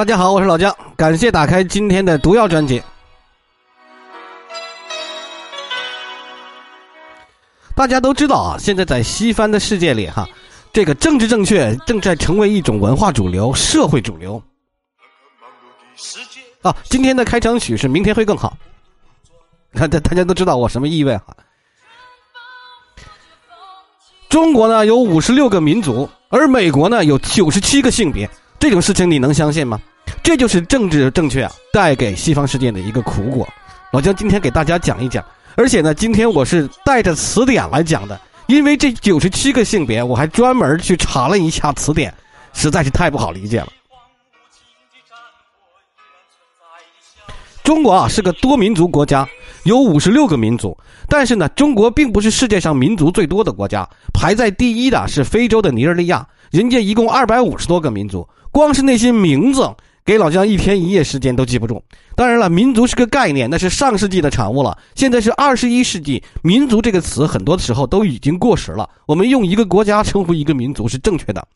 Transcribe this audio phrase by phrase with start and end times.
[0.00, 2.82] 大家好，我是老姜，感谢打开今天的毒药专辑。
[7.76, 10.26] 大家都知道啊，现在在西方的世界里，哈，
[10.72, 14.42] 这个政治正确正在成为一种文化主流、社会主流。
[16.62, 18.56] 啊，今天的开场曲是《明天会更好》，
[19.78, 21.36] 看大大家都知道我什么意味哈。
[24.30, 28.30] 中国呢有五十六个民族，而美国呢有九十七个性别，
[28.60, 29.80] 这种事情你能相信吗？
[30.22, 33.48] 这就是政治正确啊带给西方世界的一个苦果。
[33.90, 35.24] 老姜今天给大家讲一讲。
[35.56, 42.14] 而且呢，今天我是带着词典来讲的，因为这九十七个性别，我还专门去查了一下词典，
[42.52, 43.68] 实在是太不好理解了。
[47.64, 49.26] 中国啊是个多民族国家，
[49.64, 50.76] 有五十六个民族，
[51.08, 59.70] 但是呢，中国并不是世界上民族最多的国家，排在第一的是非洲的尼日利亚，人家一共二百五十多个民族，光是那些名字。
[60.02, 61.80] 给老姜一天一夜时间都记不住。
[62.16, 64.76] 当然了，民族是个概念，那是上世纪的产物了。
[64.96, 68.88] 现在是二十一世纪，民族这个词很多的时候都已经过时了。
[69.06, 71.46] 我们用一个国家称呼一个民族是正确的。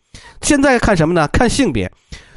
[0.43, 1.27] 现在看什么呢？
[1.29, 1.91] 看性别。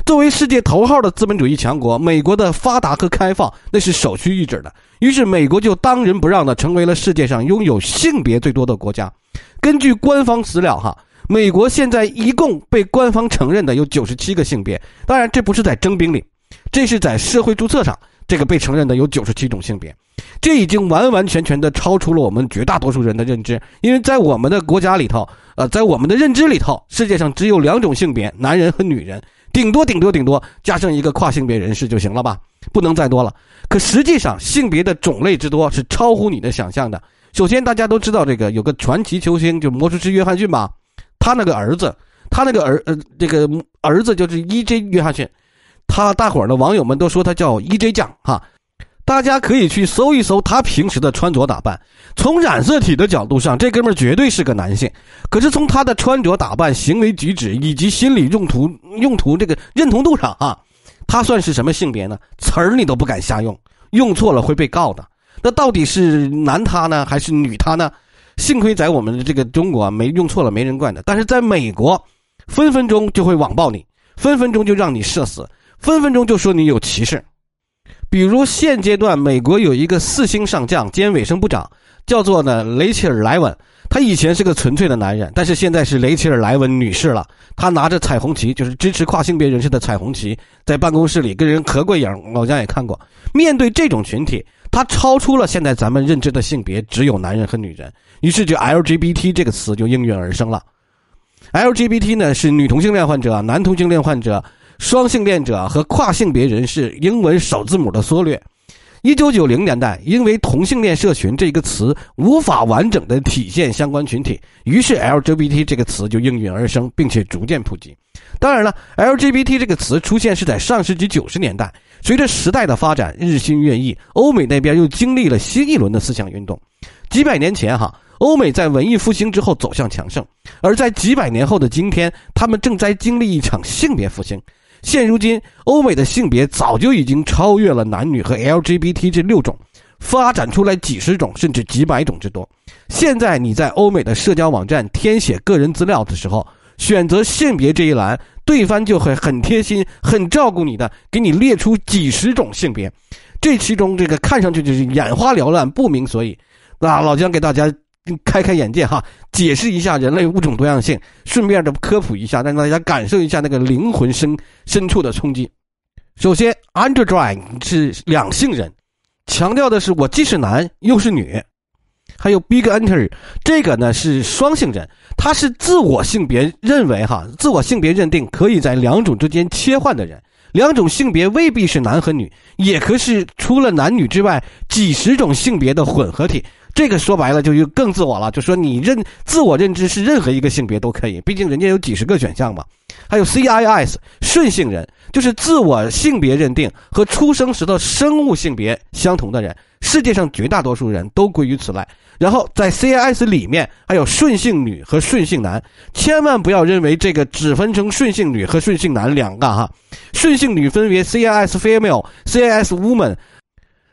[0.05, 4.73] 作为世界头号的资本主义强国，美国的发达和开放那是首屈一指的。
[4.99, 9.11] 于是美国就当仁不让的成为了世界上拥有性别最多的国家。
[9.59, 10.97] 根据官方资料，哈。
[11.29, 16.23] 美国现在一共被官方承认的有九十七个性别，当然这不是在征兵里，
[16.71, 19.93] 这是在社会注册上，这个被承认的有九十七种性别，
[20.39, 32.37] 这已经完完全全的超出了我们绝大多数人的认知，因为在我们的国家里头，呃，在我们的认知里头，世界上只有两种性别，男人和女人，顶多顶多顶多加上一个跨性别人士就行了吧，
[32.71, 33.33] 不能再多了。
[33.67, 37.03] 可实际上，性别的种类之多是超乎你的想象的。
[37.33, 40.69] 首先，大家都知道这个有个传奇球星，就魔术师约翰逊吧。
[41.27, 41.93] 他那个儿子，
[42.29, 43.49] 他那个儿呃，这个
[43.81, 44.79] 儿子就是 E.J.
[44.93, 45.27] 约翰逊，
[45.85, 47.91] 他大伙儿的网友们都说他叫 E.J.
[47.91, 48.41] 酱哈，
[49.03, 51.77] 大家可以去搜一搜他平时的穿着打扮。
[52.15, 54.89] 从染色体的角度上，这哥们儿绝对是个男性。
[55.29, 60.57] 可是从他的穿着打扮、行为举止以及心理用途用途这个认同度上啊，
[61.07, 62.17] 他算是什么性别呢？
[62.37, 63.59] 词儿你都不敢瞎用，
[63.89, 65.05] 用错了会被告的。
[65.43, 67.91] 那到底是男他呢，还是女他呢？
[68.37, 71.03] 幸亏在我们的这个中国没用错了，没人惯的。
[71.05, 72.01] 但是在美国，
[72.47, 75.47] 分分钟就会网暴你，分分钟就让你社死，
[75.79, 77.23] 分分钟就说你有歧视。
[78.09, 81.69] 比如现阶段，美国有一个四星上将兼卫生部长，
[82.05, 83.55] 叫做呢雷切尔·莱文。
[83.89, 87.25] 他以前是个纯粹的男人，但是现在是雷切尔·莱文女士了。
[87.55, 92.09] 她拿着彩虹旗，就是支持跨性别人士的彩虹旗，在办公室里跟人合过影。
[92.33, 92.99] 老姜也看过。
[93.33, 94.45] 面对这种群体。
[94.77, 100.61] 它超出了现在咱们认知的性别，只有男人和女人，于是就 LGBT 这个词就应运而生了。
[101.51, 104.43] LGBT 呢是女同性恋患者、男同性恋患者、
[104.77, 108.39] 双性恋者和跨性别人士英文首字母的缩略。
[109.01, 117.97] 一九九零年代，因为同性恋社群这个词无法完整的体现相关群体，于是 LGBT 这个词就应运而生，并且逐渐普及。
[118.39, 121.73] 当然了，LGBT 这个词出现是在上世纪九十年代。
[122.07, 126.57] 随着时代的发展，日新月异，欧美那边又经历了新一轮的思想运动。
[127.09, 130.23] 几百年前，哈，欧美在文艺复兴之后走向强盛；
[130.61, 134.41] 而在几百年后的今天，他们正在经历一场性别复兴。
[134.83, 139.53] 现如今，欧美的性别早就已经超越了男女和 LGBT 这六种，
[139.99, 142.47] 发展出来几十种甚至几百种之多。
[142.87, 146.47] 现在你在欧美的社交网站填写个人资料的时候，
[146.77, 148.17] 选择性别这一栏。
[148.47, 152.89] 对方就会很贴心、很照顾你的，给你列出几十种性别，
[153.41, 156.35] 这其中这个看上去就是眼花缭乱、不明所以。
[156.79, 157.71] 那老姜给大家
[158.23, 159.03] 开开眼界哈，
[159.33, 164.35] 解释一下人类物种多样性，顺便的科普一下，让大家感受一下那个灵魂深
[164.65, 165.51] 深处的冲击。
[166.15, 168.71] 首先，androgyne 是两性人，
[169.25, 171.39] 强调的是我既是男又是女。
[172.17, 173.09] 还有 big enter，
[173.43, 180.21] 这个呢是双性人，他是自我性别认为哈，自我性别认定可以在两种之间切换的人，
[180.51, 186.43] 两种性别未必是男和女，也可是除了男女之外几十种性别的混合体。
[186.77, 192.63] 这个说白了就又更自我了，就说你认自我认知是任何一个性别都可以，毕竟人家有几十个选项嘛。
[193.09, 201.83] 还有 CIS 顺性人，就是自我性别认定和出生时的生物性别相同的人，世界上绝大多数人都归于此类。
[202.19, 205.59] 然后在 CIS 里面还有顺性女和顺性男，
[205.95, 209.67] 千万不要认为这个只分成顺性女和顺性男两个哈，
[210.13, 213.15] 顺性女分别 CIS female、CIS woman。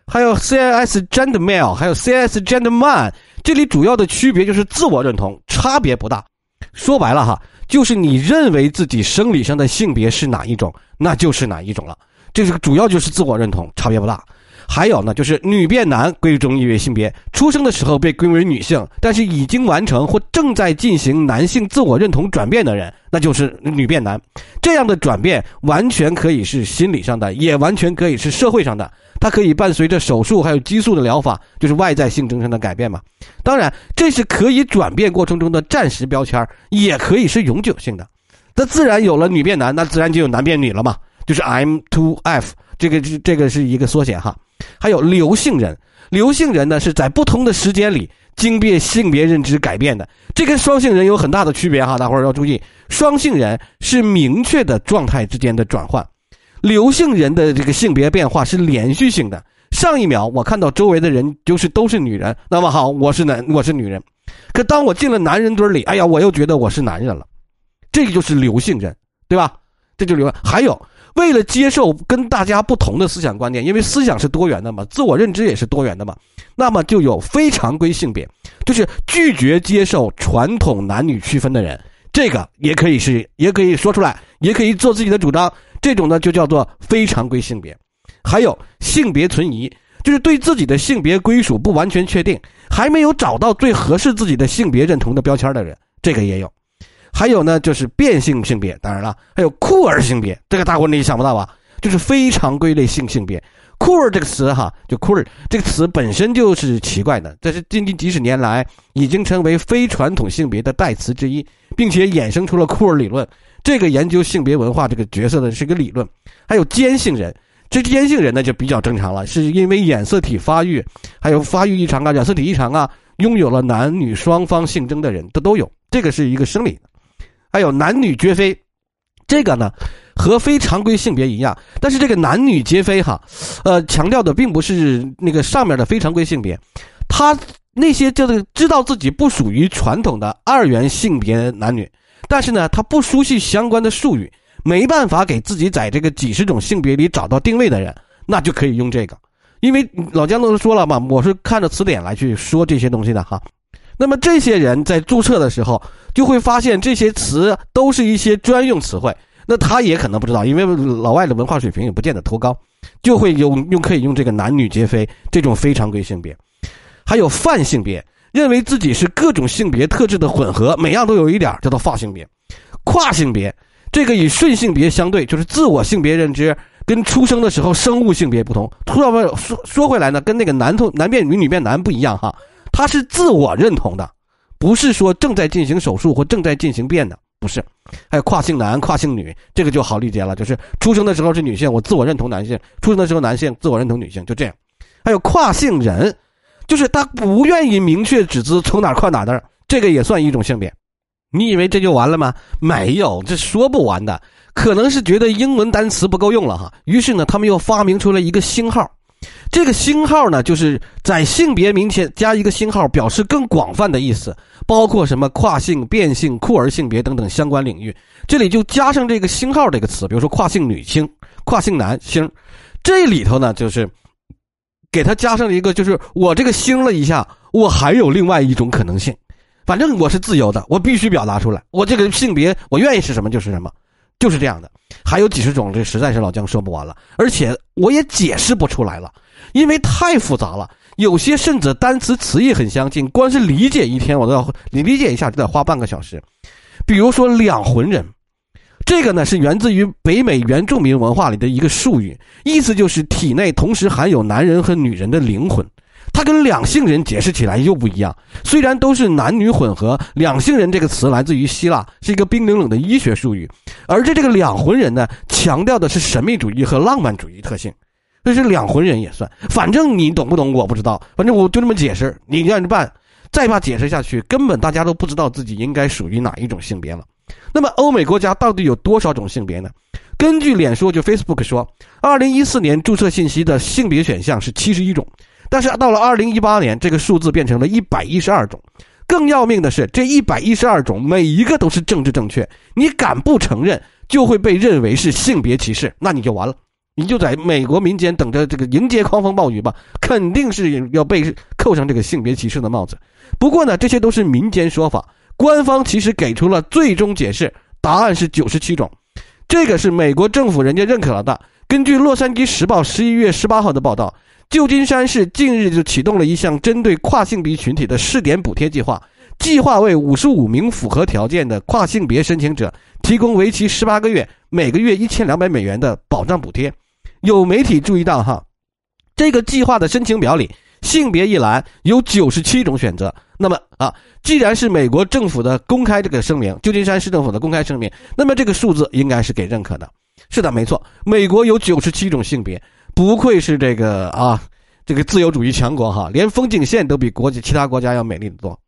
[0.06, 3.12] 还有 CIS gender male，还有 CIS gender man，
[3.42, 6.24] 这里主要的区别就是自我认同，差别不大。
[6.72, 11.96] 说白了哈，就是你认为自己生理上的性别是哪一种，那就是哪一种了。
[12.32, 14.22] 这个主要就是自我认同，差别不大。
[14.66, 24.18] 还有呢，就是女变男归中一为性别，出生的时候被归为女性，但是已经完成或正在进行男性自我认同转变的人，那就是女变男。
[24.62, 28.90] 这样的转变完全可以是心理上的，也完全可以是社会上的。
[29.20, 33.00] 它可以伴随着手术还有激素的疗法，就是外在性征上的改变嘛。
[33.42, 38.06] 当然，这是可以转变过程中的暂时标签，也可以是永久性的。
[38.54, 40.96] 那自然有了女变男，那自然就有男变女了嘛。
[41.26, 44.36] 就是 M to F，这个是这个是一个缩写哈。
[44.78, 45.74] 还有刘姓人，
[46.10, 56.06] 刘姓人呢是在不同的时间里经变性别认知改变的，这跟双性人有很大的区别哈，大伙儿要注意，双性人是明确的状态之间的转换，
[56.64, 59.44] 刘姓人的这个性别变化是连续性的。
[59.70, 64.02] 上一秒我看到周围的人就是都是女人，那么好，我是男，我是女人，
[64.54, 67.26] 可当我进了男人堆里，哎呀，我又觉得我是男人了，
[67.92, 68.96] 这个就是刘姓人，
[69.28, 69.52] 对吧？
[69.98, 70.80] 这就是刘，还有。
[71.16, 76.16] 为了接受跟大家不同的思想观念，因为思想是多元的嘛，自我认知也是多元的嘛，
[76.56, 78.26] 那么就有非常规性别，
[78.64, 81.78] 就是拒绝接受传统男女区分的人，
[82.10, 85.52] 这个也可以是，也可以说出来，也可以做自己的主张，
[85.84, 87.76] 这种呢就叫做非常规性别。
[88.22, 89.70] 还有性别存疑，
[90.02, 92.40] 就是对自己的性别归属不完全确定，
[92.70, 96.50] 还没有找到最合适自己的性别认同的标签的人，这个也有。
[97.12, 101.46] 还有呢，就是变性性别，当然了，还有酷儿性别，这个大伙你想不到吧？
[101.82, 103.42] 就是非常规类性性别。
[103.76, 111.46] 酷儿这个词哈，就酷儿这个词本身就是奇怪的，这是近近几十年来已经成为非传统性别的代词之一，
[111.76, 113.28] 并且衍生出了酷儿理论。
[113.64, 116.06] 这个研究性别文化这个角色的是一个理论。
[116.46, 117.34] 还有尖性人，
[117.70, 120.84] 这尖性人呢就比较正常了，是因为染色体发育，
[121.18, 126.78] 还有发育异常啊，染色体异常啊，拥有了男女双方性征的人，这都有，这个是一个生理。
[127.50, 128.56] 还有男女绝非，
[129.26, 129.70] 这个呢
[130.14, 133.20] 和非常规性别一样，但是这个男女皆非哈，
[133.64, 136.58] 呃，强调的并不是那个上面的非常规性别，
[137.08, 137.36] 他
[137.72, 141.90] 那些就是知道自己不属于传统的二元性别男女，
[142.28, 144.30] 但是呢他不熟悉相关的术语，
[144.64, 147.94] 没办法给自己在这个几十种性别里找到定位的人，
[148.26, 149.16] 那就可以用这个，
[149.60, 153.40] 因为老姜都说了嘛，我是看着词典来去说这些东西的哈。
[153.96, 155.80] 那么这些人在注册的时候，
[156.12, 159.16] 就会发现这些词都是一些专用词汇。
[159.46, 162.58] 那他也可能不知道，因为老外的文化水平也不见得多高，
[163.02, 166.34] 就会用用可以用这个男女皆非这种非常规性别，
[167.04, 168.04] 还有泛性别，
[168.34, 172.26] 认为自己是各种性别特质的混合，每样都有一点，叫做泛性别。
[172.82, 173.54] 跨性别，
[173.92, 176.54] 这个与顺性别相对，就是自我性别认知
[176.84, 178.68] 跟出生的时候生物性别不同。
[178.84, 182.34] 突然说说回来呢，跟那个男同男变女女变男不一样哈。
[182.72, 184.10] 他是自我认同的，
[184.58, 187.64] 不是说正在进行手术或正在进行变的，不是。
[188.10, 194.52] 还有跨性男、跨性女，这个就好理解了，就是出生的时候是女性，我自我认同男性；出生的时候男性，自我认同女性，就这样。
[195.04, 196.12] 还有跨性人，
[196.66, 200.72] 就是他不愿意明确指出从哪跨哪的，这个也算一种性别。
[201.30, 202.32] 你以为这就完了吗？
[202.60, 204.20] 没有，这说不完的。
[204.54, 208.88] 可能是觉得英文单词不够用了哈，于是呢，他们又发明出了一个星号。
[209.50, 217.92] 这个星号呢，就是在性别名前加一个星号，表示更广泛的意思，包括什么跨性、变性、酷儿性别等等相关领域。
[218.28, 221.08] 这里就加上这个星号这个词，比如说跨性女星、
[221.44, 222.30] 跨性男星，
[222.82, 223.88] 这里头呢就是
[224.94, 229.12] 给他加上一个，就是我这个星了一下，我还有另外一种可能性，
[229.66, 233.68] 反正我是自由的，我必须表达出来，我这个性别我愿意是什么就是什么。
[234.20, 234.70] 就是这样的，
[235.04, 239.12] 还有几十种，这实在是老姜说不完了，而且我也解释不出来了，
[239.52, 240.70] 因为太复杂了。
[240.96, 246.22] 有些甚至单词词义很相近，光是理解一天我都要你理解一下就得花半个小时。
[246.86, 248.06] 比如说“两魂人”，
[248.84, 255.66] 这个呢是源自于北美原住民文化里的一个术语，意思就是体内同时含有男人和女人的灵魂。
[256.12, 258.14] 它跟两性人解释起来又不一样，
[258.44, 263.48] 虽然都是男女混合，两性人这个词来自于希腊，是一个冰冷冷的医学术语，
[263.88, 267.72] 而这这个两魂人呢，强调的是神秘主义和浪漫主义特性，
[268.22, 272.92] 这是两魂人也算，反正你懂不懂我不知道，反正我就这么解释，你让着办，
[273.32, 277.02] 再怕解释下去，根本大家都不知道自己应该属于哪一种性别了。
[277.54, 279.70] 那么欧美国家到底有多少种性别呢？
[280.18, 281.66] 根据脸书就 Facebook 说，
[282.02, 285.06] 二零一四年注册信息的性别选项是七十一种。
[285.48, 288.60] 但是到了二零一八年，这个数字变成了一百一十二种。
[289.06, 292.48] 更要命的是，这一百一十二种每一个都是政治正确。
[292.74, 296.54] 你敢不承认，就会被认为是性别歧视，那你就完了，
[296.96, 302.98] 你就在美国民间等着这个迎接狂风暴雨吧，肯定是要被扣上这个性别歧视的帽子。
[303.38, 308.90] 不过呢，这些都是民间说法，官方其实给出了最终解释，答案是九十七种。
[309.48, 311.40] 这个是美国政府人家认可了的。
[311.66, 314.14] 根据《洛杉矶时报》十一月十八号的报道，
[314.48, 319.02] 旧金山市近日就启动了一项针对跨性别群体的试点补贴计划，
[319.38, 322.72] 计划为五十五名符合条件的跨性别申请者
[323.02, 326.72] 提供为期十八个月、每个月一千两百美元的保障补贴。
[327.22, 328.44] 有媒体注意到，哈，
[329.16, 330.50] 这个计划的申请表里。
[330.82, 339.88] 性别一栏有九十七种选择，那么啊，既然是美国政府的公开这个声明，旧金山市政府的公开声明，那么这个数字应该是给认可的。
[340.30, 342.62] 是的，没错，美国有九十七种性别，
[342.94, 344.40] 不愧是这个啊，
[344.86, 348.58] 这个自由主义强国哈，连风景线都比国际其他国家要美丽的多。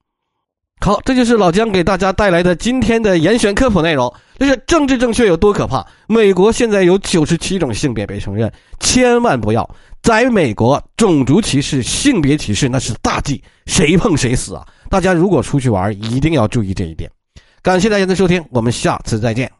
[0.80, 4.12] 好，这就是老姜给大家带来的今天的严选科普内容。
[4.38, 5.87] 这是政治正确有多可怕？
[6.07, 9.69] 美国现在有九十七种性别被承认，千万不要
[10.02, 14.66] 在美国种族歧视、性别歧视那是大忌，谁碰谁死啊！
[14.90, 17.11] 大家如果出去玩，一定要注意这一点。
[17.62, 19.50] 感谢大家的收听，我们下次再见。